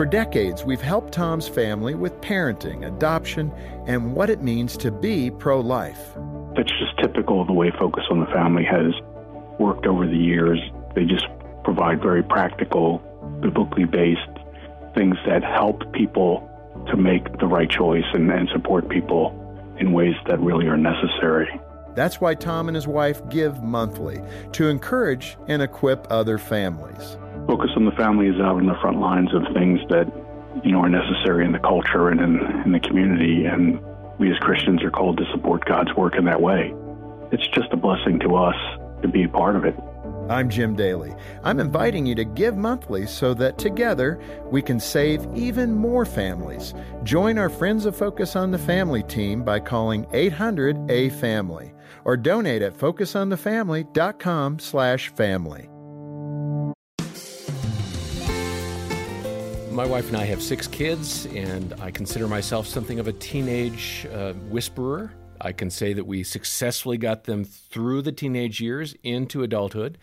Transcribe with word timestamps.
For 0.00 0.06
decades, 0.06 0.64
we've 0.64 0.80
helped 0.80 1.12
Tom's 1.12 1.46
family 1.46 1.94
with 1.94 2.22
parenting, 2.22 2.86
adoption, 2.86 3.52
and 3.86 4.14
what 4.14 4.30
it 4.30 4.40
means 4.42 4.78
to 4.78 4.90
be 4.90 5.30
pro 5.30 5.60
life. 5.60 6.14
That's 6.56 6.72
just 6.78 6.96
typical 7.02 7.42
of 7.42 7.48
the 7.48 7.52
way 7.52 7.70
Focus 7.78 8.04
on 8.10 8.18
the 8.18 8.26
Family 8.32 8.64
has 8.64 8.94
worked 9.58 9.84
over 9.84 10.06
the 10.06 10.16
years. 10.16 10.58
They 10.94 11.04
just 11.04 11.26
provide 11.64 12.00
very 12.00 12.22
practical, 12.22 13.02
biblically 13.42 13.84
based 13.84 14.22
things 14.94 15.16
that 15.26 15.44
help 15.44 15.92
people 15.92 16.48
to 16.88 16.96
make 16.96 17.38
the 17.38 17.46
right 17.46 17.68
choice 17.68 18.06
and, 18.14 18.30
and 18.30 18.48
support 18.54 18.88
people 18.88 19.36
in 19.78 19.92
ways 19.92 20.14
that 20.28 20.40
really 20.40 20.64
are 20.66 20.78
necessary. 20.78 21.60
That's 21.94 22.22
why 22.22 22.36
Tom 22.36 22.68
and 22.68 22.74
his 22.74 22.88
wife 22.88 23.20
give 23.28 23.62
monthly 23.62 24.22
to 24.52 24.68
encourage 24.68 25.36
and 25.46 25.60
equip 25.60 26.06
other 26.08 26.38
families. 26.38 27.18
Focus 27.50 27.70
on 27.74 27.84
the 27.84 27.90
Family 27.90 28.28
is 28.28 28.36
out 28.36 28.58
on 28.58 28.66
the 28.66 28.78
front 28.80 29.00
lines 29.00 29.34
of 29.34 29.42
things 29.52 29.80
that 29.88 30.06
you 30.62 30.70
know 30.70 30.82
are 30.82 30.88
necessary 30.88 31.44
in 31.44 31.50
the 31.50 31.58
culture 31.58 32.08
and 32.08 32.20
in, 32.20 32.38
in 32.64 32.70
the 32.70 32.78
community, 32.78 33.44
and 33.44 33.80
we 34.20 34.30
as 34.30 34.38
Christians 34.38 34.84
are 34.84 34.90
called 34.92 35.18
to 35.18 35.24
support 35.32 35.64
God's 35.64 35.92
work 35.96 36.14
in 36.16 36.26
that 36.26 36.40
way. 36.40 36.72
It's 37.32 37.48
just 37.48 37.72
a 37.72 37.76
blessing 37.76 38.20
to 38.20 38.36
us 38.36 38.54
to 39.02 39.08
be 39.08 39.24
a 39.24 39.28
part 39.28 39.56
of 39.56 39.64
it. 39.64 39.74
I'm 40.28 40.48
Jim 40.48 40.76
Daly. 40.76 41.12
I'm 41.42 41.58
inviting 41.58 42.06
you 42.06 42.14
to 42.14 42.24
give 42.24 42.56
monthly 42.56 43.08
so 43.08 43.34
that 43.34 43.58
together 43.58 44.20
we 44.44 44.62
can 44.62 44.78
save 44.78 45.26
even 45.34 45.74
more 45.74 46.04
families. 46.04 46.72
Join 47.02 47.36
our 47.36 47.48
Friends 47.48 47.84
of 47.84 47.96
Focus 47.96 48.36
on 48.36 48.52
the 48.52 48.58
Family 48.58 49.02
team 49.02 49.42
by 49.42 49.58
calling 49.58 50.06
800 50.12 50.88
A 50.88 51.08
Family 51.08 51.74
or 52.04 52.16
donate 52.16 52.62
at 52.62 52.78
focusonthefamily.com/family. 52.78 55.69
My 59.70 59.86
wife 59.86 60.08
and 60.08 60.16
I 60.16 60.24
have 60.24 60.42
six 60.42 60.66
kids, 60.66 61.26
and 61.26 61.74
I 61.80 61.92
consider 61.92 62.26
myself 62.26 62.66
something 62.66 62.98
of 62.98 63.06
a 63.06 63.12
teenage 63.12 64.04
uh, 64.12 64.32
whisperer. 64.32 65.12
I 65.40 65.52
can 65.52 65.70
say 65.70 65.92
that 65.92 66.04
we 66.04 66.24
successfully 66.24 66.98
got 66.98 67.22
them 67.22 67.44
through 67.44 68.02
the 68.02 68.10
teenage 68.10 68.60
years 68.60 68.96
into 69.04 69.44
adulthood. 69.44 69.96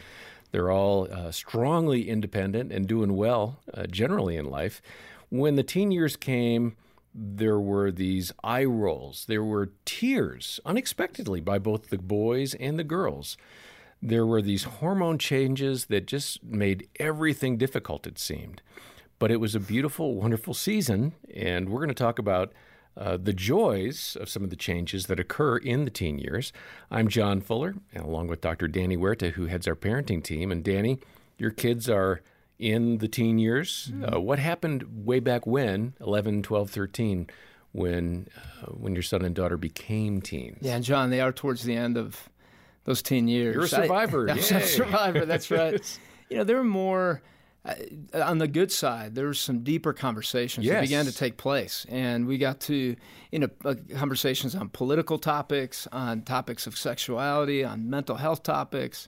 They're 0.52 0.72
all 0.72 1.12
uh, 1.12 1.32
strongly 1.32 2.08
independent 2.08 2.72
and 2.72 2.88
doing 2.88 3.18
well 3.18 3.60
uh, 3.74 3.88
generally 3.88 4.38
in 4.38 4.46
life. 4.46 4.82
When 5.28 5.56
the 5.56 5.64
teen 5.64 5.92
years 5.92 6.16
came, 6.16 6.78
there 7.14 7.60
were 7.60 7.92
these 7.92 8.32
eye 8.46 8.64
rolls, 8.64 9.26
there 9.28 9.44
were 9.44 9.74
tears 9.84 10.62
unexpectedly 10.66 11.42
by 11.42 11.60
both 11.60 11.90
the 11.90 11.98
boys 11.98 12.54
and 12.54 12.80
the 12.80 12.86
girls. 12.86 13.36
There 14.02 14.26
were 14.26 14.42
these 14.42 14.64
hormone 14.64 15.18
changes 15.18 15.88
that 15.88 16.08
just 16.08 16.42
made 16.42 16.88
everything 17.02 17.58
difficult, 17.58 18.08
it 18.08 18.18
seemed. 18.18 18.62
But 19.20 19.32
it 19.32 19.38
was 19.38 19.56
a 19.56 19.60
beautiful, 19.60 20.14
wonderful 20.14 20.54
season, 20.54 21.14
and 21.34 21.70
we're 21.70 21.80
going 21.80 21.90
to 21.90 21.96
talk 21.96 22.20
about 22.20 22.54
uh, 22.96 23.18
the 23.18 23.34
joys 23.34 24.16
of 24.20 24.30
some 24.30 24.44
of 24.44 24.50
the 24.50 24.56
changes 24.56 25.08
that 25.08 25.20
occur 25.20 25.58
in 25.58 25.86
the 25.86 25.92
teen 25.92 26.20
years. 26.20 26.54
I'm 26.92 27.08
John 27.08 27.42
Fuller, 27.42 27.76
and 27.94 28.04
along 28.04 28.28
with 28.28 28.42
Dr. 28.42 28.68
Danny 28.68 28.96
Huerta, 28.96 29.32
who 29.32 29.48
heads 29.48 29.68
our 29.68 29.76
parenting 29.76 30.24
team. 30.24 30.52
And 30.52 30.64
Danny, 30.64 31.00
your 31.38 31.50
kids 31.50 31.90
are 31.90 32.22
in 32.60 33.00
the 33.00 33.08
teen 33.08 33.40
years. 33.40 33.92
Mm. 33.94 34.16
Uh, 34.16 34.20
what 34.20 34.40
happened 34.40 35.06
way 35.06 35.20
back 35.20 35.48
when, 35.48 35.94
11, 36.00 36.44
12, 36.44 36.70
13, 36.70 37.28
when, 37.72 38.28
uh, 38.36 38.72
when 38.72 38.94
your 38.94 39.04
son 39.04 39.24
and 39.24 39.34
daughter 39.34 39.58
became 39.58 40.22
teens? 40.22 40.60
Yeah, 40.62 40.80
John, 40.80 41.10
they 41.10 41.22
are 41.22 41.32
towards 41.32 41.64
the 41.64 41.76
end 41.76 41.98
of 41.98 42.30
those 42.86 43.02
teen 43.02 43.28
years. 43.28 43.56
You're 43.56 43.66
a 43.66 43.68
survivor. 43.68 44.30
I, 44.30 44.34
I'm 44.34 44.38
a 44.38 44.62
survivor, 44.62 45.26
that's 45.26 45.50
right. 45.50 46.00
you 46.30 46.38
know, 46.38 46.44
there 46.44 46.58
were 46.58 46.64
more– 46.64 47.24
on 48.14 48.38
the 48.38 48.48
good 48.48 48.72
side, 48.72 49.16
there 49.16 49.28
was 49.28 49.40
some 49.40 49.64
deeper 49.64 49.94
conversations 49.94 50.66
yes. 50.66 50.76
that 50.76 50.82
began 50.82 51.06
to 51.06 51.14
take 51.14 51.38
place, 51.38 51.86
and 51.90 52.28
we 52.28 52.38
got 52.38 52.60
to, 52.62 52.96
you 53.32 53.40
know, 53.40 53.50
uh, 53.66 53.76
conversations 53.96 54.56
on 54.56 54.70
political 54.70 55.18
topics, 55.18 55.88
on 55.92 56.22
topics 56.22 56.68
of 56.68 56.78
sexuality, 56.78 57.64
on 57.64 57.90
mental 57.90 58.16
health 58.16 58.44
topics, 58.44 59.08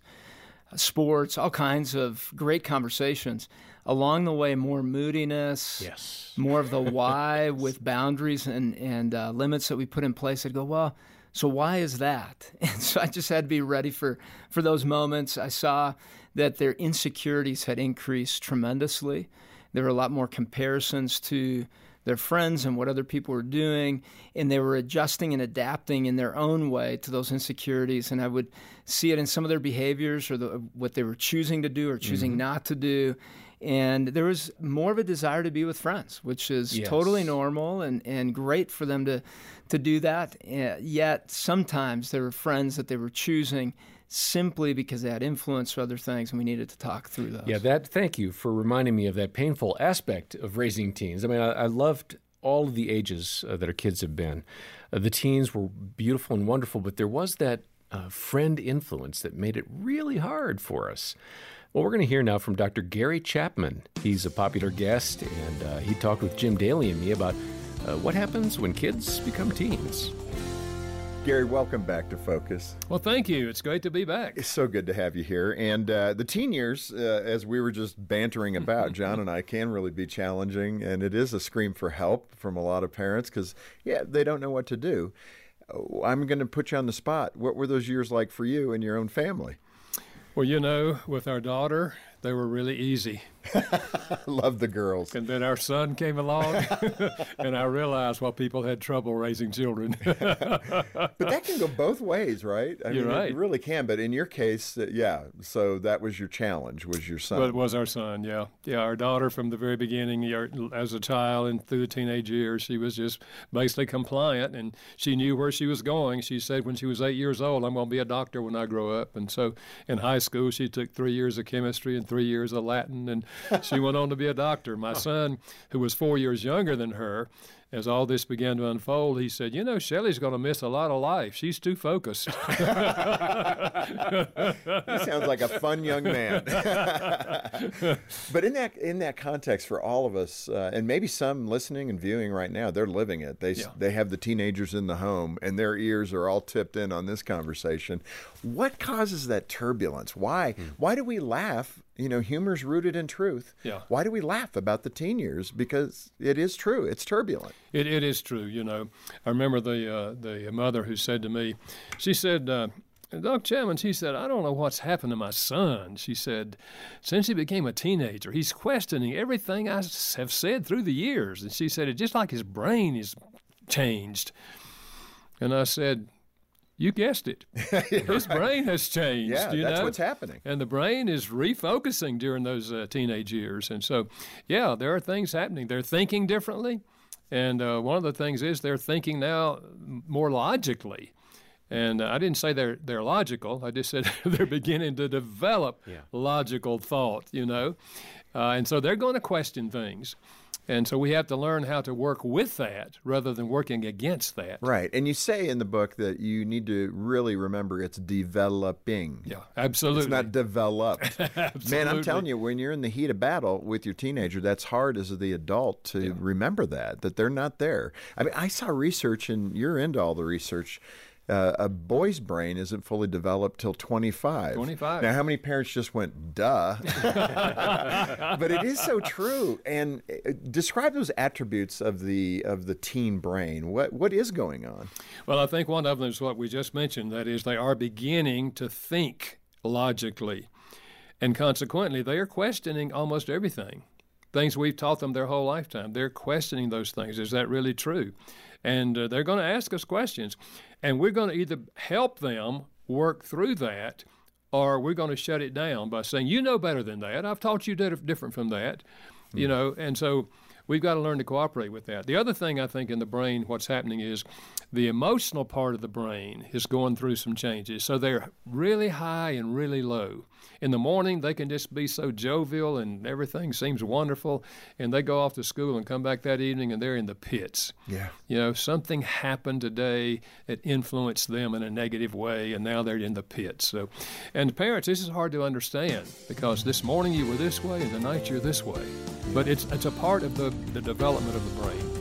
uh, 0.71 0.77
sports, 0.77 1.37
all 1.37 1.49
kinds 1.49 1.95
of 1.95 2.31
great 2.35 2.63
conversations. 2.63 3.47
Along 3.85 4.25
the 4.25 4.33
way, 4.33 4.55
more 4.55 4.83
moodiness, 4.83 5.81
yes, 5.83 6.33
more 6.37 6.59
of 6.59 6.69
the 6.69 6.81
why 6.97 7.49
with 7.49 7.83
boundaries 7.83 8.45
and 8.45 8.75
and 8.77 9.15
uh, 9.15 9.31
limits 9.31 9.67
that 9.69 9.77
we 9.77 9.85
put 9.85 10.03
in 10.03 10.13
place. 10.13 10.45
I'd 10.45 10.53
go, 10.53 10.63
well, 10.63 10.95
so 11.31 11.47
why 11.47 11.77
is 11.77 11.99
that? 11.99 12.51
And 12.61 12.81
so 12.81 13.01
I 13.01 13.07
just 13.07 13.29
had 13.29 13.45
to 13.45 13.49
be 13.49 13.61
ready 13.61 13.91
for 13.91 14.17
for 14.49 14.61
those 14.61 14.85
moments. 14.85 15.37
I 15.37 15.49
saw 15.49 15.93
that 16.35 16.57
their 16.57 16.73
insecurities 16.73 17.65
had 17.65 17.79
increased 17.79 18.43
tremendously. 18.43 19.29
There 19.73 19.83
were 19.83 19.89
a 19.89 19.93
lot 19.93 20.11
more 20.11 20.27
comparisons 20.27 21.19
to 21.21 21.65
their 22.05 22.17
friends 22.17 22.65
and 22.65 22.75
what 22.75 22.87
other 22.87 23.03
people 23.03 23.33
were 23.33 23.43
doing, 23.43 24.01
and 24.35 24.51
they 24.51 24.59
were 24.59 24.75
adjusting 24.75 25.33
and 25.33 25.41
adapting 25.41 26.05
in 26.05 26.15
their 26.15 26.35
own 26.35 26.71
way 26.71 26.97
to 26.97 27.11
those 27.11 27.31
insecurities. 27.31 28.11
And 28.11 28.21
I 28.21 28.27
would 28.27 28.47
see 28.85 29.11
it 29.11 29.19
in 29.19 29.27
some 29.27 29.45
of 29.45 29.49
their 29.49 29.59
behaviors 29.59 30.31
or 30.31 30.37
the, 30.37 30.47
what 30.73 30.93
they 30.93 31.03
were 31.03 31.15
choosing 31.15 31.61
to 31.63 31.69
do 31.69 31.89
or 31.89 31.97
choosing 31.97 32.31
mm-hmm. 32.31 32.39
not 32.39 32.65
to 32.65 32.75
do. 32.75 33.15
And 33.61 34.09
there 34.09 34.23
was 34.23 34.51
more 34.59 34.91
of 34.91 34.97
a 34.97 35.03
desire 35.03 35.43
to 35.43 35.51
be 35.51 35.65
with 35.65 35.79
friends, 35.79 36.23
which 36.23 36.49
is 36.49 36.77
yes. 36.77 36.87
totally 36.87 37.23
normal 37.23 37.81
and, 37.81 38.01
and 38.05 38.33
great 38.33 38.71
for 38.71 38.85
them 38.85 39.03
to, 39.05 39.21
to 39.67 39.77
do 39.77 39.99
that. 39.99 40.37
Uh, 40.45 40.75
yet 40.79 41.29
sometimes 41.29 42.11
there 42.11 42.23
were 42.23 42.31
friends 42.31 42.77
that 42.77 42.87
they 42.87 42.95
were 42.95 43.09
choosing 43.09 43.73
simply 44.07 44.73
because 44.73 45.01
they 45.01 45.09
had 45.09 45.21
influence 45.21 45.77
or 45.77 45.81
other 45.81 45.97
things, 45.97 46.31
and 46.31 46.39
we 46.39 46.45
needed 46.45 46.69
to 46.69 46.77
talk 46.77 47.09
through 47.09 47.31
those. 47.31 47.43
Yeah, 47.45 47.59
that. 47.59 47.87
Thank 47.87 48.17
you 48.17 48.31
for 48.31 48.53
reminding 48.53 48.95
me 48.95 49.05
of 49.05 49.15
that 49.15 49.33
painful 49.33 49.77
aspect 49.79 50.35
of 50.35 50.57
raising 50.57 50.93
teens. 50.93 51.23
I 51.23 51.27
mean, 51.27 51.39
I, 51.39 51.51
I 51.51 51.65
loved 51.67 52.17
all 52.41 52.67
of 52.67 52.75
the 52.75 52.89
ages 52.89 53.45
uh, 53.47 53.57
that 53.57 53.69
our 53.69 53.73
kids 53.73 54.01
have 54.01 54.15
been. 54.15 54.43
Uh, 54.91 54.99
the 54.99 55.09
teens 55.09 55.53
were 55.53 55.67
beautiful 55.67 56.35
and 56.35 56.47
wonderful, 56.47 56.81
but 56.81 56.97
there 56.97 57.07
was 57.07 57.35
that 57.35 57.61
uh, 57.91 58.09
friend 58.09 58.59
influence 58.59 59.21
that 59.21 59.33
made 59.35 59.57
it 59.57 59.65
really 59.69 60.17
hard 60.17 60.61
for 60.61 60.89
us. 60.91 61.15
Well, 61.73 61.83
we're 61.83 61.91
going 61.91 62.01
to 62.01 62.07
hear 62.07 62.23
now 62.23 62.39
from 62.39 62.55
Dr. 62.55 62.81
Gary 62.81 63.19
Chapman. 63.19 63.83
He's 64.01 64.25
a 64.25 64.31
popular 64.31 64.71
guest, 64.71 65.21
and 65.21 65.63
uh, 65.63 65.77
he 65.77 65.93
talked 65.95 66.23
with 66.23 66.35
Jim 66.35 66.57
Daly 66.57 66.89
and 66.89 66.99
me 66.99 67.11
about 67.11 67.35
uh, 67.85 67.95
what 67.97 68.15
happens 68.15 68.59
when 68.59 68.73
kids 68.73 69.19
become 69.19 69.51
teens. 69.51 70.11
Gary, 71.25 71.43
welcome 71.43 71.83
back 71.83 72.09
to 72.09 72.17
Focus. 72.17 72.75
Well, 72.87 72.97
thank 72.97 73.29
you. 73.29 73.49
It's 73.49 73.61
great 73.61 73.83
to 73.83 73.91
be 73.91 74.05
back. 74.05 74.33
It's 74.37 74.47
so 74.47 74.67
good 74.67 74.87
to 74.87 74.93
have 74.93 75.15
you 75.15 75.23
here. 75.23 75.53
And 75.59 75.91
uh, 75.91 76.13
the 76.13 76.23
teen 76.23 76.53
years, 76.53 76.91
uh, 76.91 77.21
as 77.25 77.45
we 77.45 77.61
were 77.61 77.71
just 77.71 78.07
bantering 78.07 78.55
about, 78.55 78.93
John 78.93 79.19
and 79.19 79.29
I, 79.29 79.41
can 79.41 79.69
really 79.69 79.91
be 79.91 80.07
challenging. 80.07 80.81
And 80.81 81.03
it 81.03 81.13
is 81.13 81.33
a 81.33 81.39
scream 81.39 81.73
for 81.73 81.91
help 81.91 82.33
from 82.35 82.55
a 82.55 82.63
lot 82.63 82.83
of 82.83 82.91
parents 82.91 83.29
because, 83.29 83.53
yeah, 83.83 84.01
they 84.07 84.23
don't 84.23 84.39
know 84.39 84.49
what 84.49 84.65
to 84.67 84.77
do. 84.77 85.11
Uh, 85.73 86.03
I'm 86.03 86.25
going 86.25 86.39
to 86.39 86.45
put 86.45 86.71
you 86.71 86.77
on 86.77 86.85
the 86.85 86.93
spot. 86.93 87.35
What 87.35 87.55
were 87.55 87.67
those 87.67 87.87
years 87.87 88.11
like 88.11 88.31
for 88.31 88.45
you 88.45 88.71
and 88.73 88.83
your 88.83 88.97
own 88.97 89.07
family? 89.07 89.55
Well, 90.35 90.43
you 90.43 90.59
know, 90.59 90.99
with 91.07 91.27
our 91.27 91.41
daughter, 91.41 91.95
they 92.21 92.33
were 92.33 92.47
really 92.47 92.77
easy. 92.77 93.23
Love 94.25 94.59
the 94.59 94.67
girls. 94.67 95.15
And 95.15 95.27
then 95.27 95.43
our 95.43 95.57
son 95.57 95.95
came 95.95 96.17
along, 96.17 96.55
and 97.39 97.57
I 97.57 97.63
realized 97.63 98.21
why 98.21 98.31
people 98.31 98.63
had 98.63 98.81
trouble 98.81 99.13
raising 99.15 99.51
children. 99.51 99.95
but 100.03 101.15
that 101.19 101.43
can 101.43 101.59
go 101.59 101.67
both 101.67 102.01
ways, 102.01 102.43
right? 102.43 102.77
I 102.85 102.89
You're 102.89 103.05
mean, 103.05 103.15
right. 103.15 103.31
It 103.31 103.35
really 103.35 103.59
can. 103.59 103.85
But 103.85 103.99
in 103.99 104.11
your 104.11 104.25
case, 104.25 104.77
uh, 104.77 104.87
yeah. 104.91 105.23
So 105.41 105.79
that 105.79 106.01
was 106.01 106.19
your 106.19 106.27
challenge. 106.27 106.85
Was 106.85 107.07
your 107.07 107.19
son? 107.19 107.39
Well, 107.39 107.49
it 107.49 107.55
was 107.55 107.75
our 107.75 107.85
son. 107.85 108.23
Yeah, 108.23 108.45
yeah. 108.63 108.77
Our 108.77 108.95
daughter 108.95 109.29
from 109.29 109.49
the 109.49 109.57
very 109.57 109.75
beginning, 109.75 110.23
as 110.73 110.93
a 110.93 110.99
child 110.99 111.47
and 111.47 111.65
through 111.65 111.81
the 111.81 111.87
teenage 111.87 112.29
years, 112.29 112.63
she 112.63 112.77
was 112.77 112.95
just 112.95 113.21
basically 113.51 113.85
compliant, 113.85 114.55
and 114.55 114.75
she 114.95 115.15
knew 115.15 115.35
where 115.35 115.51
she 115.51 115.65
was 115.65 115.81
going. 115.81 116.21
She 116.21 116.39
said 116.39 116.65
when 116.65 116.75
she 116.75 116.85
was 116.85 117.01
eight 117.01 117.15
years 117.15 117.41
old, 117.41 117.63
"I'm 117.63 117.73
going 117.73 117.87
to 117.87 117.89
be 117.89 117.99
a 117.99 118.05
doctor 118.05 118.41
when 118.41 118.55
I 118.55 118.65
grow 118.65 118.91
up." 118.91 119.15
And 119.15 119.29
so, 119.29 119.55
in 119.87 119.99
high 119.99 120.19
school, 120.19 120.51
she 120.51 120.69
took 120.69 120.93
three 120.93 121.13
years 121.13 121.37
of 121.37 121.45
chemistry 121.45 121.97
and 121.97 122.07
three 122.07 122.25
years 122.25 122.53
of 122.53 122.63
Latin, 122.63 123.09
and 123.09 123.25
she 123.61 123.79
went 123.79 123.97
on 123.97 124.09
to 124.09 124.15
be 124.15 124.27
a 124.27 124.33
doctor. 124.33 124.77
My 124.77 124.93
son, 124.93 125.39
who 125.71 125.79
was 125.79 125.93
four 125.93 126.17
years 126.17 126.43
younger 126.43 126.75
than 126.75 126.91
her, 126.91 127.29
as 127.71 127.87
all 127.87 128.07
this 128.07 128.25
began 128.25 128.57
to 128.57 128.65
unfold, 128.65 129.21
he 129.21 129.29
said, 129.29 129.53
"You 129.53 129.63
know, 129.63 129.77
Shelly's 129.77 130.17
going 130.17 130.31
to 130.31 130.39
miss 130.39 130.63
a 130.63 130.67
lot 130.67 130.89
of 130.89 130.99
life. 131.01 131.35
She's 131.35 131.59
too 131.59 131.75
focused." 131.75 132.25
he 132.25 132.33
sounds 135.05 135.27
like 135.27 135.41
a 135.41 135.59
fun 135.59 135.83
young 135.83 136.03
man. 136.03 136.43
but 138.33 138.43
in 138.43 138.53
that 138.53 138.75
in 138.77 138.97
that 138.99 139.17
context, 139.17 139.67
for 139.67 139.79
all 139.79 140.07
of 140.07 140.15
us, 140.15 140.49
uh, 140.49 140.71
and 140.73 140.87
maybe 140.87 141.05
some 141.05 141.47
listening 141.47 141.91
and 141.91 141.99
viewing 141.99 142.31
right 142.31 142.51
now, 142.51 142.71
they're 142.71 142.87
living 142.87 143.21
it. 143.21 143.39
They 143.39 143.51
yeah. 143.51 143.67
they 143.77 143.91
have 143.91 144.09
the 144.09 144.17
teenagers 144.17 144.73
in 144.73 144.87
the 144.87 144.95
home, 144.95 145.37
and 145.43 145.59
their 145.59 145.77
ears 145.77 146.11
are 146.11 146.27
all 146.27 146.41
tipped 146.41 146.75
in 146.75 146.91
on 146.91 147.05
this 147.05 147.21
conversation. 147.21 148.01
What 148.41 148.79
causes 148.79 149.27
that 149.27 149.47
turbulence? 149.47 150.15
Why 150.15 150.55
mm. 150.57 150.71
why 150.77 150.95
do 150.95 151.03
we 151.03 151.19
laugh 151.19 151.83
you 151.99 152.09
know, 152.09 152.21
humor's 152.21 152.63
rooted 152.63 152.95
in 152.95 153.07
truth. 153.07 153.53
Yeah. 153.63 153.81
Why 153.89 154.03
do 154.03 154.11
we 154.11 154.21
laugh 154.21 154.55
about 154.55 154.83
the 154.83 154.89
teen 154.89 155.19
years? 155.19 155.51
Because 155.51 156.11
it 156.19 156.37
is 156.37 156.55
true. 156.55 156.85
It's 156.85 157.03
turbulent. 157.03 157.53
It, 157.73 157.87
it 157.87 158.03
is 158.03 158.21
true. 158.21 158.45
You 158.45 158.63
know, 158.63 158.89
I 159.25 159.29
remember 159.29 159.59
the 159.59 159.93
uh, 159.93 160.15
the 160.19 160.49
mother 160.51 160.83
who 160.83 160.95
said 160.95 161.21
to 161.23 161.29
me, 161.29 161.55
she 161.97 162.13
said, 162.13 162.49
uh, 162.49 162.69
Doc 163.21 163.43
Chapman, 163.43 163.77
she 163.77 163.91
said, 163.91 164.15
I 164.15 164.27
don't 164.27 164.43
know 164.43 164.51
what's 164.53 164.79
happened 164.79 165.11
to 165.11 165.15
my 165.17 165.31
son. 165.31 165.95
She 165.95 166.13
said, 166.13 166.57
since 167.01 167.27
he 167.27 167.33
became 167.33 167.65
a 167.65 167.73
teenager, 167.73 168.31
he's 168.31 168.53
questioning 168.53 169.15
everything 169.15 169.67
I 169.67 169.77
have 170.17 170.31
said 170.31 170.65
through 170.65 170.83
the 170.83 170.93
years. 170.93 171.41
And 171.41 171.51
she 171.51 171.69
said, 171.69 171.89
it's 171.89 171.99
just 171.99 172.13
like 172.13 172.29
his 172.29 172.43
brain 172.43 172.95
is 172.95 173.15
changed. 173.67 174.31
And 175.41 175.55
I 175.55 175.63
said, 175.63 176.07
you 176.79 176.91
guessed 176.91 177.27
it. 177.27 177.45
His 177.53 178.25
brain 178.25 178.63
has 178.63 178.87
changed. 178.89 179.31
Yeah, 179.33 179.51
you 179.51 179.61
that's 179.63 179.79
know? 179.79 179.85
what's 179.85 179.97
happening. 179.97 180.39
And 180.45 180.59
the 180.59 180.65
brain 180.65 181.07
is 181.09 181.27
refocusing 181.27 182.17
during 182.17 182.43
those 182.43 182.71
uh, 182.73 182.87
teenage 182.89 183.31
years. 183.31 183.69
And 183.69 183.83
so, 183.83 184.07
yeah, 184.47 184.75
there 184.79 184.95
are 184.95 184.99
things 184.99 185.33
happening. 185.33 185.67
They're 185.67 185.81
thinking 185.83 186.25
differently. 186.25 186.79
And 187.29 187.61
uh, 187.61 187.79
one 187.81 187.97
of 187.97 188.03
the 188.03 188.13
things 188.13 188.41
is 188.41 188.61
they're 188.61 188.77
thinking 188.77 189.19
now 189.19 189.59
more 190.07 190.31
logically. 190.31 191.11
And 191.69 192.01
uh, 192.01 192.07
I 192.07 192.17
didn't 192.17 192.37
say 192.37 192.53
they're 192.53 192.77
they're 192.83 193.03
logical. 193.03 193.61
I 193.63 193.69
just 193.69 193.91
said 193.91 194.09
they're 194.25 194.47
beginning 194.47 194.95
to 194.95 195.07
develop 195.07 195.83
Yeah. 195.85 195.97
logical 196.11 196.79
thought. 196.79 197.25
You 197.31 197.45
know, 197.45 197.75
uh, 198.33 198.51
and 198.57 198.67
so 198.67 198.79
they're 198.79 198.95
going 198.95 199.13
to 199.13 199.19
question 199.19 199.69
things. 199.69 200.15
And 200.69 200.87
so 200.87 200.99
we 200.99 201.11
have 201.11 201.25
to 201.27 201.35
learn 201.35 201.63
how 201.63 201.81
to 201.81 201.95
work 201.95 202.23
with 202.23 202.57
that 202.57 202.99
rather 203.03 203.33
than 203.33 203.49
working 203.49 203.85
against 203.85 204.35
that. 204.35 204.59
Right. 204.61 204.89
And 204.93 205.07
you 205.07 205.15
say 205.15 205.49
in 205.49 205.57
the 205.57 205.65
book 205.65 205.95
that 205.95 206.19
you 206.19 206.45
need 206.45 206.67
to 206.67 206.91
really 206.93 207.35
remember 207.35 207.81
it's 207.81 207.97
developing. 207.97 209.23
Yeah, 209.25 209.41
absolutely. 209.57 210.03
It's 210.03 210.09
not 210.09 210.31
developed. 210.31 211.19
Man, 211.69 211.87
I'm 211.87 212.03
telling 212.03 212.27
you, 212.27 212.37
when 212.37 212.59
you're 212.59 212.71
in 212.71 212.81
the 212.81 212.89
heat 212.89 213.09
of 213.09 213.19
battle 213.19 213.59
with 213.59 213.83
your 213.83 213.95
teenager, 213.95 214.39
that's 214.39 214.65
hard 214.65 214.95
as 214.95 215.17
the 215.17 215.33
adult 215.33 215.83
to 215.85 216.15
remember 216.19 216.67
that, 216.67 217.01
that 217.01 217.15
they're 217.15 217.31
not 217.31 217.57
there. 217.57 217.91
I 218.15 218.23
mean, 218.23 218.33
I 218.35 218.47
saw 218.47 218.67
research, 218.67 219.27
and 219.27 219.57
you're 219.57 219.79
into 219.79 219.99
all 219.99 220.13
the 220.13 220.23
research. 220.23 220.79
Uh, 221.29 221.53
a 221.59 221.69
boy's 221.69 222.19
brain 222.19 222.57
isn't 222.57 222.83
fully 222.83 223.07
developed 223.07 223.59
till 223.59 223.73
25. 223.73 224.55
25. 224.55 225.03
Now, 225.03 225.13
how 225.13 225.21
many 225.21 225.37
parents 225.37 225.71
just 225.71 225.93
went, 225.93 226.33
duh? 226.33 226.77
but 228.39 228.51
it 228.51 228.63
is 228.63 228.79
so 228.79 228.99
true. 228.99 229.59
And 229.65 230.01
uh, 230.09 230.31
describe 230.49 230.93
those 230.93 231.11
attributes 231.17 231.81
of 231.81 231.99
the 232.01 232.43
of 232.45 232.65
the 232.65 232.75
teen 232.75 233.19
brain. 233.19 233.67
What 233.67 233.93
what 233.93 234.11
is 234.11 234.31
going 234.31 234.65
on? 234.65 234.89
Well, 235.27 235.39
I 235.39 235.45
think 235.45 235.67
one 235.67 235.85
of 235.85 235.99
them 235.99 236.09
is 236.09 236.19
what 236.19 236.37
we 236.37 236.49
just 236.49 236.73
mentioned. 236.73 237.11
That 237.11 237.27
is, 237.27 237.43
they 237.43 237.55
are 237.55 237.75
beginning 237.75 238.53
to 238.53 238.67
think 238.67 239.39
logically. 239.63 240.47
And 241.21 241.35
consequently, 241.35 242.01
they 242.01 242.17
are 242.17 242.25
questioning 242.25 242.91
almost 242.93 243.29
everything. 243.29 243.83
Things 244.31 244.55
we've 244.55 244.75
taught 244.75 244.99
them 244.99 245.13
their 245.13 245.25
whole 245.25 245.45
lifetime. 245.45 245.93
They're 245.93 246.09
questioning 246.09 246.69
those 246.69 246.91
things. 246.91 247.19
Is 247.19 247.31
that 247.31 247.49
really 247.49 247.73
true? 247.73 248.13
And 248.63 248.97
uh, 248.97 249.07
they're 249.07 249.23
going 249.23 249.39
to 249.39 249.45
ask 249.45 249.73
us 249.73 249.85
questions. 249.85 250.35
And 250.83 250.99
we're 250.99 251.11
going 251.11 251.29
to 251.29 251.35
either 251.35 251.59
help 251.75 252.19
them 252.19 252.63
work 252.87 253.23
through 253.23 253.55
that 253.55 254.03
or 254.51 254.79
we're 254.79 254.93
going 254.93 255.11
to 255.11 255.15
shut 255.15 255.41
it 255.41 255.53
down 255.53 255.89
by 255.89 256.01
saying, 256.01 256.27
you 256.27 256.41
know 256.41 256.57
better 256.57 256.81
than 256.83 256.99
that. 257.01 257.25
I've 257.25 257.39
taught 257.39 257.67
you 257.67 257.75
di- 257.75 257.89
different 258.03 258.33
from 258.33 258.49
that. 258.49 258.83
You 259.31 259.47
know, 259.47 259.75
and 259.77 259.95
so 259.95 260.27
we've 260.65 260.81
got 260.81 260.95
to 260.95 260.99
learn 260.99 261.19
to 261.19 261.23
cooperate 261.23 261.69
with 261.69 261.85
that. 261.85 262.07
The 262.07 262.15
other 262.15 262.33
thing 262.33 262.59
I 262.59 262.65
think 262.65 262.89
in 262.89 262.97
the 262.97 263.05
brain, 263.05 263.43
what's 263.45 263.67
happening 263.67 263.99
is 263.99 264.23
the 264.71 264.87
emotional 264.87 265.45
part 265.45 265.73
of 265.73 265.81
the 265.81 265.87
brain 265.87 266.45
is 266.51 266.65
going 266.65 266.95
through 266.95 267.15
some 267.15 267.35
changes. 267.35 267.83
So 267.83 267.97
they're 267.97 268.29
really 268.45 268.89
high 268.89 269.31
and 269.31 269.55
really 269.55 269.81
low. 269.81 270.25
In 270.61 270.71
the 270.71 270.77
morning, 270.77 271.21
they 271.21 271.33
can 271.33 271.49
just 271.49 271.73
be 271.73 271.87
so 271.87 272.11
jovial 272.11 272.77
and 272.77 273.07
everything 273.07 273.53
seems 273.53 273.83
wonderful. 273.83 274.43
And 274.77 274.93
they 274.93 275.01
go 275.01 275.21
off 275.21 275.33
to 275.35 275.43
school 275.43 275.77
and 275.77 275.85
come 275.85 276.03
back 276.03 276.21
that 276.23 276.41
evening 276.41 276.71
and 276.71 276.81
they're 276.81 276.97
in 276.97 277.07
the 277.07 277.15
pits. 277.15 277.73
Yeah. 277.87 278.09
You 278.27 278.37
know, 278.37 278.53
something 278.53 279.01
happened 279.01 279.61
today 279.61 280.21
that 280.47 280.59
influenced 280.63 281.29
them 281.29 281.55
in 281.55 281.63
a 281.63 281.69
negative 281.69 282.13
way, 282.13 282.53
and 282.53 282.63
now 282.63 282.83
they're 282.83 282.97
in 282.97 283.13
the 283.13 283.23
pits. 283.23 283.67
So, 283.67 283.89
and 284.33 284.55
parents, 284.55 284.87
this 284.87 285.01
is 285.01 285.09
hard 285.09 285.31
to 285.31 285.43
understand 285.43 286.07
because 286.27 286.63
this 286.63 286.83
morning 286.83 287.13
you 287.13 287.25
were 287.25 287.35
this 287.35 287.63
way, 287.63 287.81
and 287.81 287.91
tonight 287.91 288.29
you're 288.29 288.39
this 288.39 288.63
way. 288.63 288.85
But 289.33 289.47
it's 289.47 289.65
it's 289.65 289.85
a 289.85 289.91
part 289.91 290.23
of 290.23 290.35
the, 290.35 290.49
the 290.73 290.81
development 290.81 291.35
of 291.35 291.55
the 291.55 291.61
brain. 291.63 291.98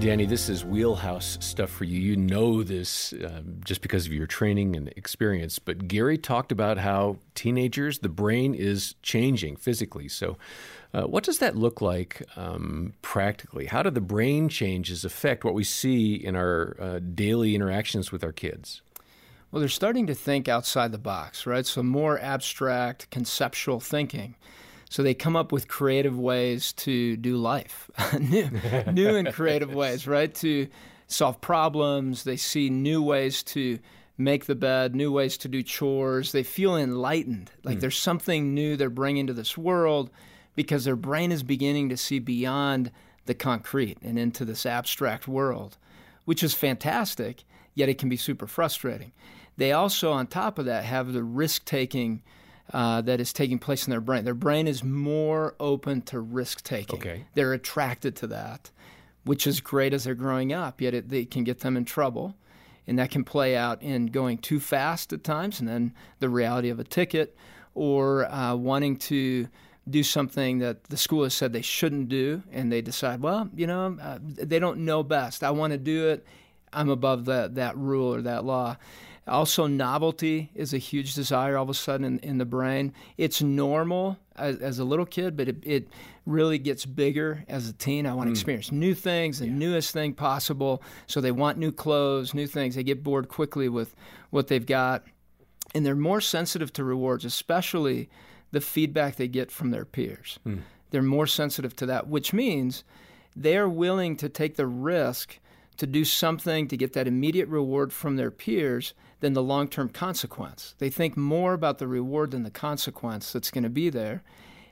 Danny, 0.00 0.26
this 0.26 0.48
is 0.48 0.64
wheelhouse 0.64 1.38
stuff 1.40 1.70
for 1.70 1.82
you. 1.82 1.98
You 1.98 2.16
know 2.16 2.62
this 2.62 3.12
uh, 3.14 3.42
just 3.64 3.82
because 3.82 4.06
of 4.06 4.12
your 4.12 4.28
training 4.28 4.76
and 4.76 4.88
experience. 4.94 5.58
But 5.58 5.88
Gary 5.88 6.16
talked 6.16 6.52
about 6.52 6.78
how 6.78 7.16
teenagers, 7.34 7.98
the 7.98 8.08
brain 8.08 8.54
is 8.54 8.94
changing 9.02 9.56
physically. 9.56 10.06
So, 10.08 10.38
uh, 10.94 11.02
what 11.02 11.24
does 11.24 11.40
that 11.40 11.56
look 11.56 11.80
like 11.80 12.22
um, 12.36 12.92
practically? 13.02 13.66
How 13.66 13.82
do 13.82 13.90
the 13.90 14.00
brain 14.00 14.48
changes 14.48 15.04
affect 15.04 15.42
what 15.42 15.52
we 15.52 15.64
see 15.64 16.14
in 16.14 16.36
our 16.36 16.76
uh, 16.78 17.00
daily 17.00 17.56
interactions 17.56 18.12
with 18.12 18.22
our 18.22 18.32
kids? 18.32 18.82
Well, 19.50 19.58
they're 19.58 19.68
starting 19.68 20.06
to 20.06 20.14
think 20.14 20.48
outside 20.48 20.92
the 20.92 20.98
box, 20.98 21.44
right? 21.44 21.66
So 21.66 21.82
more 21.82 22.20
abstract, 22.20 23.10
conceptual 23.10 23.80
thinking. 23.80 24.36
So 24.90 25.02
they 25.02 25.14
come 25.14 25.36
up 25.36 25.52
with 25.52 25.68
creative 25.68 26.18
ways 26.18 26.72
to 26.74 27.16
do 27.16 27.36
life, 27.36 27.90
new, 28.20 28.50
new 28.92 29.16
and 29.16 29.32
creative 29.32 29.74
ways, 29.74 30.06
right? 30.06 30.34
To 30.36 30.68
solve 31.06 31.40
problems. 31.40 32.24
They 32.24 32.36
see 32.36 32.70
new 32.70 33.02
ways 33.02 33.42
to 33.44 33.78
make 34.16 34.46
the 34.46 34.54
bed, 34.54 34.96
new 34.96 35.12
ways 35.12 35.36
to 35.38 35.48
do 35.48 35.62
chores. 35.62 36.32
They 36.32 36.42
feel 36.42 36.76
enlightened, 36.76 37.50
like 37.62 37.76
hmm. 37.76 37.80
there's 37.80 37.98
something 37.98 38.54
new 38.54 38.76
they're 38.76 38.90
bringing 38.90 39.26
to 39.26 39.32
this 39.32 39.56
world 39.56 40.10
because 40.56 40.84
their 40.84 40.96
brain 40.96 41.30
is 41.30 41.42
beginning 41.42 41.88
to 41.90 41.96
see 41.96 42.18
beyond 42.18 42.90
the 43.26 43.34
concrete 43.34 43.98
and 44.02 44.18
into 44.18 44.44
this 44.44 44.66
abstract 44.66 45.28
world, 45.28 45.76
which 46.24 46.42
is 46.42 46.54
fantastic, 46.54 47.44
yet 47.74 47.88
it 47.88 47.98
can 47.98 48.08
be 48.08 48.16
super 48.16 48.46
frustrating. 48.46 49.12
They 49.56 49.70
also, 49.72 50.12
on 50.12 50.26
top 50.26 50.58
of 50.58 50.64
that, 50.64 50.84
have 50.84 51.12
the 51.12 51.22
risk 51.22 51.64
taking 51.64 52.22
uh, 52.72 53.00
that 53.02 53.20
is 53.20 53.32
taking 53.32 53.58
place 53.58 53.86
in 53.86 53.90
their 53.90 54.00
brain. 54.00 54.24
Their 54.24 54.34
brain 54.34 54.66
is 54.66 54.84
more 54.84 55.54
open 55.58 56.02
to 56.02 56.20
risk 56.20 56.62
taking. 56.62 56.98
Okay. 56.98 57.24
They're 57.34 57.52
attracted 57.52 58.16
to 58.16 58.26
that, 58.28 58.70
which 59.24 59.46
is 59.46 59.60
great 59.60 59.94
as 59.94 60.04
they're 60.04 60.14
growing 60.14 60.52
up, 60.52 60.80
yet 60.80 60.94
it, 60.94 61.12
it 61.12 61.30
can 61.30 61.44
get 61.44 61.60
them 61.60 61.76
in 61.76 61.84
trouble. 61.84 62.36
And 62.86 62.98
that 62.98 63.10
can 63.10 63.24
play 63.24 63.54
out 63.56 63.82
in 63.82 64.06
going 64.06 64.38
too 64.38 64.60
fast 64.60 65.12
at 65.12 65.22
times, 65.22 65.60
and 65.60 65.68
then 65.68 65.92
the 66.20 66.28
reality 66.30 66.70
of 66.70 66.80
a 66.80 66.84
ticket, 66.84 67.36
or 67.74 68.24
uh, 68.32 68.54
wanting 68.54 68.96
to 68.96 69.48
do 69.88 70.02
something 70.02 70.58
that 70.58 70.84
the 70.84 70.96
school 70.96 71.22
has 71.22 71.34
said 71.34 71.52
they 71.52 71.62
shouldn't 71.62 72.08
do, 72.08 72.42
and 72.50 72.72
they 72.72 72.80
decide, 72.80 73.20
well, 73.20 73.48
you 73.54 73.66
know, 73.66 73.96
uh, 74.00 74.18
they 74.22 74.58
don't 74.58 74.80
know 74.80 75.02
best. 75.02 75.44
I 75.44 75.50
want 75.50 75.72
to 75.72 75.78
do 75.78 76.08
it. 76.08 76.26
I'm 76.72 76.88
above 76.88 77.24
that 77.26 77.54
that 77.56 77.76
rule 77.76 78.14
or 78.14 78.22
that 78.22 78.44
law. 78.44 78.76
Also, 79.26 79.66
novelty 79.66 80.50
is 80.54 80.72
a 80.72 80.78
huge 80.78 81.14
desire 81.14 81.56
all 81.56 81.64
of 81.64 81.68
a 81.68 81.74
sudden 81.74 82.04
in, 82.04 82.18
in 82.20 82.38
the 82.38 82.46
brain. 82.46 82.92
It's 83.18 83.42
normal 83.42 84.18
as, 84.36 84.56
as 84.56 84.78
a 84.78 84.84
little 84.84 85.04
kid, 85.04 85.36
but 85.36 85.48
it, 85.48 85.56
it 85.62 85.88
really 86.24 86.58
gets 86.58 86.86
bigger 86.86 87.44
as 87.48 87.68
a 87.68 87.72
teen. 87.74 88.06
I 88.06 88.14
want 88.14 88.28
to 88.28 88.30
mm. 88.30 88.36
experience 88.36 88.72
new 88.72 88.94
things, 88.94 89.38
the 89.38 89.46
newest 89.46 89.92
thing 89.92 90.14
possible. 90.14 90.82
So 91.06 91.20
they 91.20 91.32
want 91.32 91.58
new 91.58 91.72
clothes, 91.72 92.32
new 92.32 92.46
things. 92.46 92.74
They 92.74 92.82
get 92.82 93.02
bored 93.02 93.28
quickly 93.28 93.68
with 93.68 93.94
what 94.30 94.48
they've 94.48 94.64
got. 94.64 95.04
And 95.74 95.84
they're 95.84 95.94
more 95.94 96.22
sensitive 96.22 96.72
to 96.74 96.84
rewards, 96.84 97.26
especially 97.26 98.08
the 98.50 98.60
feedback 98.62 99.16
they 99.16 99.28
get 99.28 99.50
from 99.50 99.70
their 99.70 99.84
peers. 99.84 100.38
Mm. 100.46 100.60
They're 100.90 101.02
more 101.02 101.26
sensitive 101.26 101.76
to 101.76 101.86
that, 101.86 102.08
which 102.08 102.32
means 102.32 102.82
they're 103.36 103.68
willing 103.68 104.16
to 104.16 104.30
take 104.30 104.56
the 104.56 104.66
risk 104.66 105.38
to 105.78 105.86
do 105.86 106.04
something 106.04 106.68
to 106.68 106.76
get 106.76 106.92
that 106.92 107.08
immediate 107.08 107.48
reward 107.48 107.92
from 107.92 108.16
their 108.16 108.30
peers 108.30 108.94
than 109.20 109.32
the 109.32 109.42
long 109.42 109.68
term 109.68 109.88
consequence. 109.88 110.74
They 110.78 110.90
think 110.90 111.16
more 111.16 111.54
about 111.54 111.78
the 111.78 111.88
reward 111.88 112.32
than 112.32 112.42
the 112.42 112.50
consequence 112.50 113.32
that's 113.32 113.50
going 113.50 113.64
to 113.64 113.70
be 113.70 113.88
there. 113.88 114.22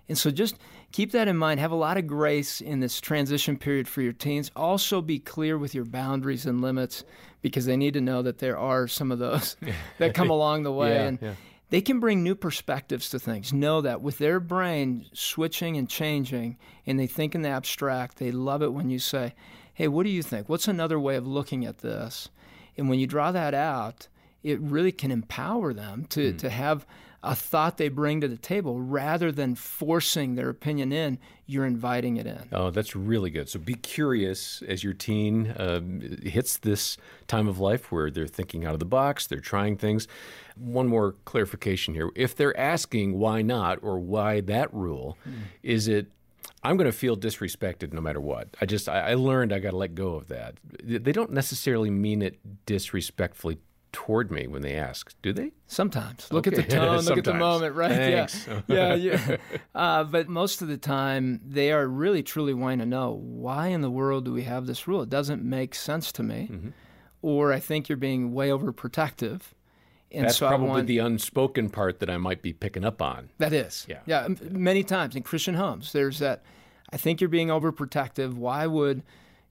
And 0.08 0.16
so 0.16 0.30
just 0.30 0.56
keep 0.92 1.12
that 1.12 1.26
in 1.26 1.36
mind. 1.36 1.58
Have 1.58 1.72
a 1.72 1.76
lot 1.76 1.96
of 1.96 2.06
grace 2.06 2.60
in 2.60 2.80
this 2.80 3.00
transition 3.00 3.56
period 3.56 3.88
for 3.88 4.02
your 4.02 4.12
teens. 4.12 4.50
Also 4.54 5.00
be 5.00 5.18
clear 5.18 5.58
with 5.58 5.74
your 5.74 5.84
boundaries 5.84 6.46
and 6.46 6.60
limits 6.60 7.04
because 7.42 7.66
they 7.66 7.76
need 7.76 7.94
to 7.94 8.00
know 8.00 8.22
that 8.22 8.38
there 8.38 8.56
are 8.56 8.86
some 8.86 9.10
of 9.10 9.18
those 9.18 9.56
that 9.98 10.14
come 10.14 10.30
along 10.30 10.62
the 10.62 10.72
way. 10.72 10.94
Yeah, 10.94 11.02
and 11.02 11.18
yeah. 11.20 11.34
they 11.70 11.80
can 11.80 11.98
bring 11.98 12.22
new 12.22 12.34
perspectives 12.34 13.10
to 13.10 13.18
things. 13.18 13.52
Know 13.52 13.80
that 13.80 14.00
with 14.00 14.18
their 14.18 14.38
brain 14.38 15.06
switching 15.12 15.76
and 15.76 15.88
changing 15.88 16.56
and 16.86 16.98
they 16.98 17.08
think 17.08 17.34
in 17.34 17.42
the 17.42 17.48
abstract, 17.48 18.18
they 18.18 18.30
love 18.30 18.62
it 18.62 18.72
when 18.72 18.90
you 18.90 19.00
say, 19.00 19.34
Hey, 19.76 19.88
what 19.88 20.04
do 20.04 20.10
you 20.10 20.22
think? 20.22 20.48
What's 20.48 20.68
another 20.68 20.98
way 20.98 21.16
of 21.16 21.26
looking 21.26 21.66
at 21.66 21.78
this? 21.78 22.30
And 22.78 22.88
when 22.88 22.98
you 22.98 23.06
draw 23.06 23.30
that 23.32 23.52
out, 23.52 24.08
it 24.42 24.58
really 24.58 24.90
can 24.90 25.10
empower 25.10 25.74
them 25.74 26.06
to, 26.06 26.32
to 26.32 26.48
have 26.48 26.86
a 27.22 27.34
thought 27.34 27.76
they 27.76 27.90
bring 27.90 28.22
to 28.22 28.28
the 28.28 28.38
table 28.38 28.80
rather 28.80 29.30
than 29.30 29.54
forcing 29.54 30.34
their 30.34 30.48
opinion 30.48 30.94
in, 30.94 31.18
you're 31.44 31.66
inviting 31.66 32.16
it 32.16 32.26
in. 32.26 32.48
Oh, 32.52 32.70
that's 32.70 32.96
really 32.96 33.28
good. 33.28 33.50
So 33.50 33.58
be 33.58 33.74
curious 33.74 34.62
as 34.66 34.82
your 34.82 34.94
teen 34.94 35.54
um, 35.58 36.00
hits 36.22 36.56
this 36.56 36.96
time 37.26 37.46
of 37.46 37.58
life 37.58 37.92
where 37.92 38.10
they're 38.10 38.26
thinking 38.26 38.64
out 38.64 38.72
of 38.72 38.78
the 38.78 38.86
box, 38.86 39.26
they're 39.26 39.40
trying 39.40 39.76
things. 39.76 40.08
One 40.56 40.86
more 40.86 41.16
clarification 41.26 41.92
here. 41.92 42.10
If 42.14 42.34
they're 42.34 42.58
asking 42.58 43.18
why 43.18 43.42
not 43.42 43.80
or 43.82 43.98
why 43.98 44.40
that 44.42 44.72
rule, 44.72 45.18
is 45.62 45.86
it, 45.86 46.06
I'm 46.62 46.76
going 46.76 46.90
to 46.90 46.96
feel 46.96 47.16
disrespected 47.16 47.92
no 47.92 48.00
matter 48.00 48.20
what. 48.20 48.48
I 48.60 48.66
just, 48.66 48.88
I, 48.88 49.10
I 49.10 49.14
learned 49.14 49.52
I 49.52 49.58
got 49.58 49.70
to 49.70 49.76
let 49.76 49.94
go 49.94 50.14
of 50.14 50.28
that. 50.28 50.54
They 50.82 51.12
don't 51.12 51.32
necessarily 51.32 51.90
mean 51.90 52.22
it 52.22 52.38
disrespectfully 52.66 53.58
toward 53.92 54.30
me 54.30 54.46
when 54.46 54.60
they 54.62 54.74
ask, 54.74 55.14
do 55.22 55.32
they? 55.32 55.52
Sometimes. 55.68 56.30
Look 56.30 56.46
Okay. 56.46 56.56
at 56.56 56.68
the 56.68 56.76
tone, 56.76 57.00
look 57.04 57.18
at 57.18 57.24
the 57.24 57.32
moment, 57.34 57.74
right? 57.74 57.90
Thanks. 57.92 58.46
Yeah. 58.68 58.94
yeah, 58.94 58.94
yeah. 59.28 59.36
Uh, 59.74 60.04
but 60.04 60.28
most 60.28 60.60
of 60.60 60.68
the 60.68 60.76
time, 60.76 61.40
they 61.46 61.72
are 61.72 61.86
really 61.86 62.22
truly 62.22 62.52
wanting 62.52 62.80
to 62.80 62.86
know 62.86 63.12
why 63.12 63.68
in 63.68 63.80
the 63.80 63.90
world 63.90 64.24
do 64.26 64.32
we 64.32 64.42
have 64.42 64.66
this 64.66 64.86
rule? 64.86 65.02
It 65.02 65.08
doesn't 65.10 65.42
make 65.44 65.74
sense 65.74 66.12
to 66.12 66.22
me. 66.22 66.48
Mm-hmm. 66.52 66.68
Or 67.22 67.52
I 67.52 67.60
think 67.60 67.88
you're 67.88 67.96
being 67.96 68.32
way 68.34 68.50
overprotective. 68.50 69.40
And 70.12 70.24
That's 70.26 70.36
so 70.36 70.46
probably 70.48 70.68
want, 70.68 70.86
the 70.86 70.98
unspoken 70.98 71.68
part 71.68 71.98
that 72.00 72.08
I 72.08 72.16
might 72.16 72.40
be 72.40 72.52
picking 72.52 72.84
up 72.84 73.02
on. 73.02 73.28
That 73.38 73.52
is. 73.52 73.84
Yeah. 73.88 73.98
Yeah. 74.06 74.24
m- 74.26 74.38
Many 74.52 74.82
times 74.84 75.16
in 75.16 75.22
Christian 75.24 75.54
homes, 75.54 75.92
there's 75.92 76.20
that. 76.20 76.42
I 76.92 76.96
think 76.96 77.20
you're 77.20 77.28
being 77.28 77.48
overprotective. 77.48 78.34
Why 78.34 78.66
would 78.68 79.02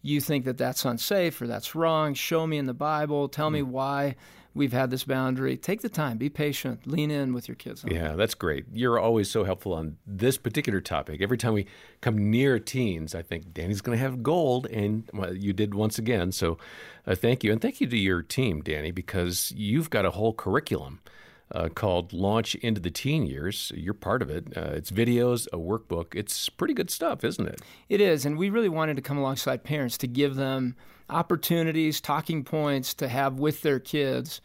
you 0.02 0.22
think 0.22 0.46
that 0.46 0.58
that's 0.58 0.86
unsafe 0.86 1.42
or 1.42 1.48
that's 1.48 1.76
wrong? 1.76 2.14
Show 2.14 2.48
me 2.48 2.58
in 2.58 2.66
the 2.66 2.74
Bible. 2.74 3.28
Tell 3.28 3.48
Hmm. 3.50 3.54
me 3.56 3.62
why 3.64 4.16
we've 4.56 4.74
had 4.74 4.90
this 4.90 5.04
boundary. 5.04 5.58
Take 5.58 5.82
the 5.82 5.90
time. 5.90 6.18
Be 6.18 6.30
patient. 6.30 6.88
Lean 6.88 7.12
in 7.12 7.34
with 7.34 7.48
your 7.48 7.56
kids. 7.56 7.86
Yeah, 7.88 8.14
that's 8.14 8.34
great. 8.34 8.66
You're 8.74 8.98
always 8.98 9.30
so 9.30 9.44
helpful 9.44 9.74
on 9.74 9.98
this 10.08 10.38
particular 10.38 10.82
topic. 10.82 11.22
Every 11.22 11.38
time 11.38 11.54
we 11.54 11.68
come 12.02 12.32
near 12.32 12.58
teens, 12.58 13.14
I 13.14 13.22
think 13.22 13.54
Danny's 13.54 13.82
going 13.82 13.98
to 13.98 14.02
have 14.02 14.24
gold, 14.24 14.66
and 14.68 15.08
well, 15.14 15.36
you 15.36 15.54
did 15.54 15.76
once 15.76 16.00
again. 16.00 16.32
So 16.32 16.58
uh, 17.06 17.14
thank 17.14 17.44
you. 17.44 17.52
And 17.52 17.62
thank 17.62 17.82
you 17.82 17.88
to 17.88 17.98
your 17.98 18.24
team, 18.24 18.62
Danny, 18.62 18.92
because 18.92 19.52
you've 19.56 19.90
got 19.90 20.06
a 20.06 20.12
whole 20.12 20.34
curriculum 20.34 21.02
uh, 21.52 21.70
called 21.70 22.14
Launch 22.14 22.56
into 22.56 22.82
the 22.82 22.90
Teen 22.90 23.26
Years. 23.26 23.72
You're 23.76 23.94
part 23.94 24.22
of 24.22 24.30
it. 24.30 24.56
Uh, 24.56 24.72
it's 24.74 24.92
videos, 24.92 25.48
a 25.54 25.58
workbook. 25.58 26.16
It's 26.16 26.50
pretty 26.50 26.74
good 26.74 26.90
stuff, 26.90 27.24
isn't 27.24 27.48
it? 27.48 27.62
It 27.90 28.02
is, 28.02 28.26
and 28.26 28.38
we 28.38 28.50
really 28.50 28.70
wanted 28.70 28.96
to 28.96 29.02
come 29.02 29.18
alongside 29.18 29.64
parents 29.64 29.98
to 30.00 30.08
give 30.08 30.36
them 30.36 30.76
opportunities, 31.10 32.02
talking 32.02 32.44
points 32.44 32.94
to 32.96 33.08
have 33.08 33.40
with 33.40 33.62
their 33.62 33.80
kids, 33.80 34.42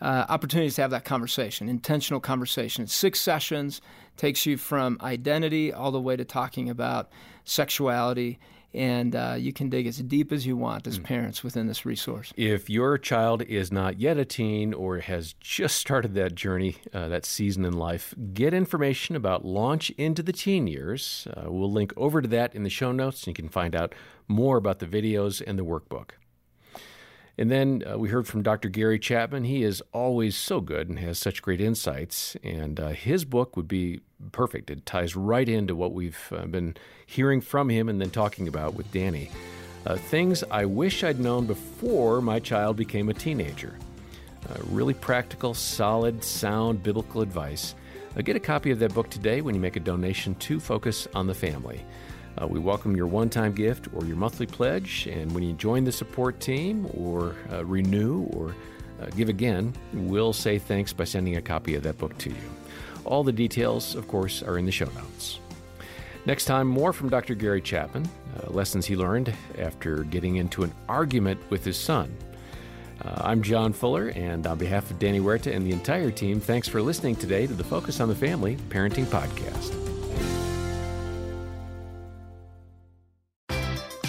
uh, 0.00 0.26
opportunities 0.28 0.76
to 0.76 0.82
have 0.82 0.90
that 0.90 1.04
conversation, 1.04 1.68
intentional 1.68 2.20
conversation. 2.20 2.86
Six 2.86 3.20
sessions 3.20 3.80
takes 4.16 4.46
you 4.46 4.56
from 4.56 4.98
identity 5.02 5.72
all 5.72 5.90
the 5.90 6.00
way 6.00 6.16
to 6.16 6.24
talking 6.24 6.70
about 6.70 7.10
sexuality, 7.44 8.38
and 8.74 9.14
uh, 9.14 9.36
you 9.38 9.52
can 9.52 9.70
dig 9.70 9.86
as 9.86 9.98
deep 9.98 10.32
as 10.32 10.46
you 10.46 10.56
want 10.56 10.86
as 10.86 10.98
parents 10.98 11.44
within 11.44 11.66
this 11.66 11.86
resource. 11.86 12.32
If 12.36 12.68
your 12.68 12.98
child 12.98 13.42
is 13.42 13.70
not 13.70 14.00
yet 14.00 14.18
a 14.18 14.24
teen 14.24 14.74
or 14.74 14.98
has 14.98 15.34
just 15.34 15.76
started 15.76 16.14
that 16.14 16.34
journey, 16.34 16.76
uh, 16.92 17.08
that 17.08 17.24
season 17.24 17.64
in 17.64 17.74
life, 17.74 18.14
get 18.32 18.52
information 18.52 19.16
about 19.16 19.44
Launch 19.44 19.90
into 19.90 20.22
the 20.22 20.32
Teen 20.32 20.66
Years. 20.66 21.28
Uh, 21.36 21.44
we'll 21.50 21.70
link 21.70 21.92
over 21.96 22.20
to 22.20 22.28
that 22.28 22.54
in 22.54 22.64
the 22.64 22.70
show 22.70 22.92
notes, 22.92 23.22
and 23.22 23.28
you 23.28 23.34
can 23.34 23.48
find 23.48 23.76
out 23.76 23.94
more 24.26 24.56
about 24.56 24.78
the 24.78 24.86
videos 24.86 25.42
and 25.46 25.58
the 25.58 25.64
workbook. 25.64 26.10
And 27.36 27.50
then 27.50 27.82
uh, 27.86 27.98
we 27.98 28.08
heard 28.08 28.28
from 28.28 28.42
Dr. 28.42 28.68
Gary 28.68 28.98
Chapman. 28.98 29.44
He 29.44 29.64
is 29.64 29.82
always 29.92 30.36
so 30.36 30.60
good 30.60 30.88
and 30.88 30.98
has 31.00 31.18
such 31.18 31.42
great 31.42 31.60
insights. 31.60 32.36
And 32.44 32.78
uh, 32.78 32.90
his 32.90 33.24
book 33.24 33.56
would 33.56 33.66
be 33.66 34.00
perfect. 34.30 34.70
It 34.70 34.86
ties 34.86 35.16
right 35.16 35.48
into 35.48 35.74
what 35.74 35.92
we've 35.92 36.32
uh, 36.34 36.46
been 36.46 36.76
hearing 37.06 37.40
from 37.40 37.68
him 37.68 37.88
and 37.88 38.00
then 38.00 38.10
talking 38.10 38.46
about 38.46 38.74
with 38.74 38.90
Danny. 38.92 39.30
Uh, 39.84 39.96
things 39.96 40.44
I 40.50 40.64
wish 40.64 41.02
I'd 41.02 41.20
known 41.20 41.46
before 41.46 42.20
my 42.20 42.38
child 42.38 42.76
became 42.76 43.08
a 43.08 43.14
teenager. 43.14 43.76
Uh, 44.48 44.56
really 44.70 44.94
practical, 44.94 45.54
solid, 45.54 46.22
sound 46.22 46.82
biblical 46.82 47.20
advice. 47.20 47.74
Uh, 48.16 48.22
get 48.22 48.36
a 48.36 48.40
copy 48.40 48.70
of 48.70 48.78
that 48.78 48.94
book 48.94 49.10
today 49.10 49.40
when 49.40 49.54
you 49.54 49.60
make 49.60 49.76
a 49.76 49.80
donation 49.80 50.34
to 50.36 50.60
Focus 50.60 51.08
on 51.14 51.26
the 51.26 51.34
Family. 51.34 51.84
Uh, 52.40 52.46
we 52.46 52.58
welcome 52.58 52.96
your 52.96 53.06
one 53.06 53.30
time 53.30 53.52
gift 53.52 53.88
or 53.94 54.04
your 54.04 54.16
monthly 54.16 54.46
pledge. 54.46 55.06
And 55.06 55.32
when 55.32 55.44
you 55.44 55.52
join 55.52 55.84
the 55.84 55.92
support 55.92 56.40
team 56.40 56.88
or 56.94 57.36
uh, 57.52 57.64
renew 57.64 58.24
or 58.32 58.54
uh, 59.00 59.06
give 59.16 59.28
again, 59.28 59.72
we'll 59.92 60.32
say 60.32 60.58
thanks 60.58 60.92
by 60.92 61.04
sending 61.04 61.36
a 61.36 61.42
copy 61.42 61.74
of 61.74 61.82
that 61.84 61.98
book 61.98 62.16
to 62.18 62.30
you. 62.30 62.36
All 63.04 63.22
the 63.22 63.32
details, 63.32 63.94
of 63.94 64.08
course, 64.08 64.42
are 64.42 64.58
in 64.58 64.66
the 64.66 64.72
show 64.72 64.86
notes. 64.86 65.38
Next 66.26 66.46
time, 66.46 66.66
more 66.66 66.92
from 66.92 67.10
Dr. 67.10 67.34
Gary 67.34 67.60
Chapman, 67.60 68.08
uh, 68.42 68.50
lessons 68.50 68.86
he 68.86 68.96
learned 68.96 69.32
after 69.58 70.04
getting 70.04 70.36
into 70.36 70.62
an 70.62 70.72
argument 70.88 71.38
with 71.50 71.64
his 71.64 71.78
son. 71.78 72.16
Uh, 73.04 73.14
I'm 73.16 73.42
John 73.42 73.72
Fuller, 73.72 74.08
and 74.08 74.46
on 74.46 74.56
behalf 74.56 74.90
of 74.90 74.98
Danny 74.98 75.18
Huerta 75.18 75.54
and 75.54 75.66
the 75.66 75.72
entire 75.72 76.10
team, 76.10 76.40
thanks 76.40 76.66
for 76.66 76.80
listening 76.80 77.16
today 77.16 77.46
to 77.46 77.52
the 77.52 77.64
Focus 77.64 78.00
on 78.00 78.08
the 78.08 78.14
Family 78.14 78.56
Parenting 78.70 79.04
Podcast. 79.04 79.83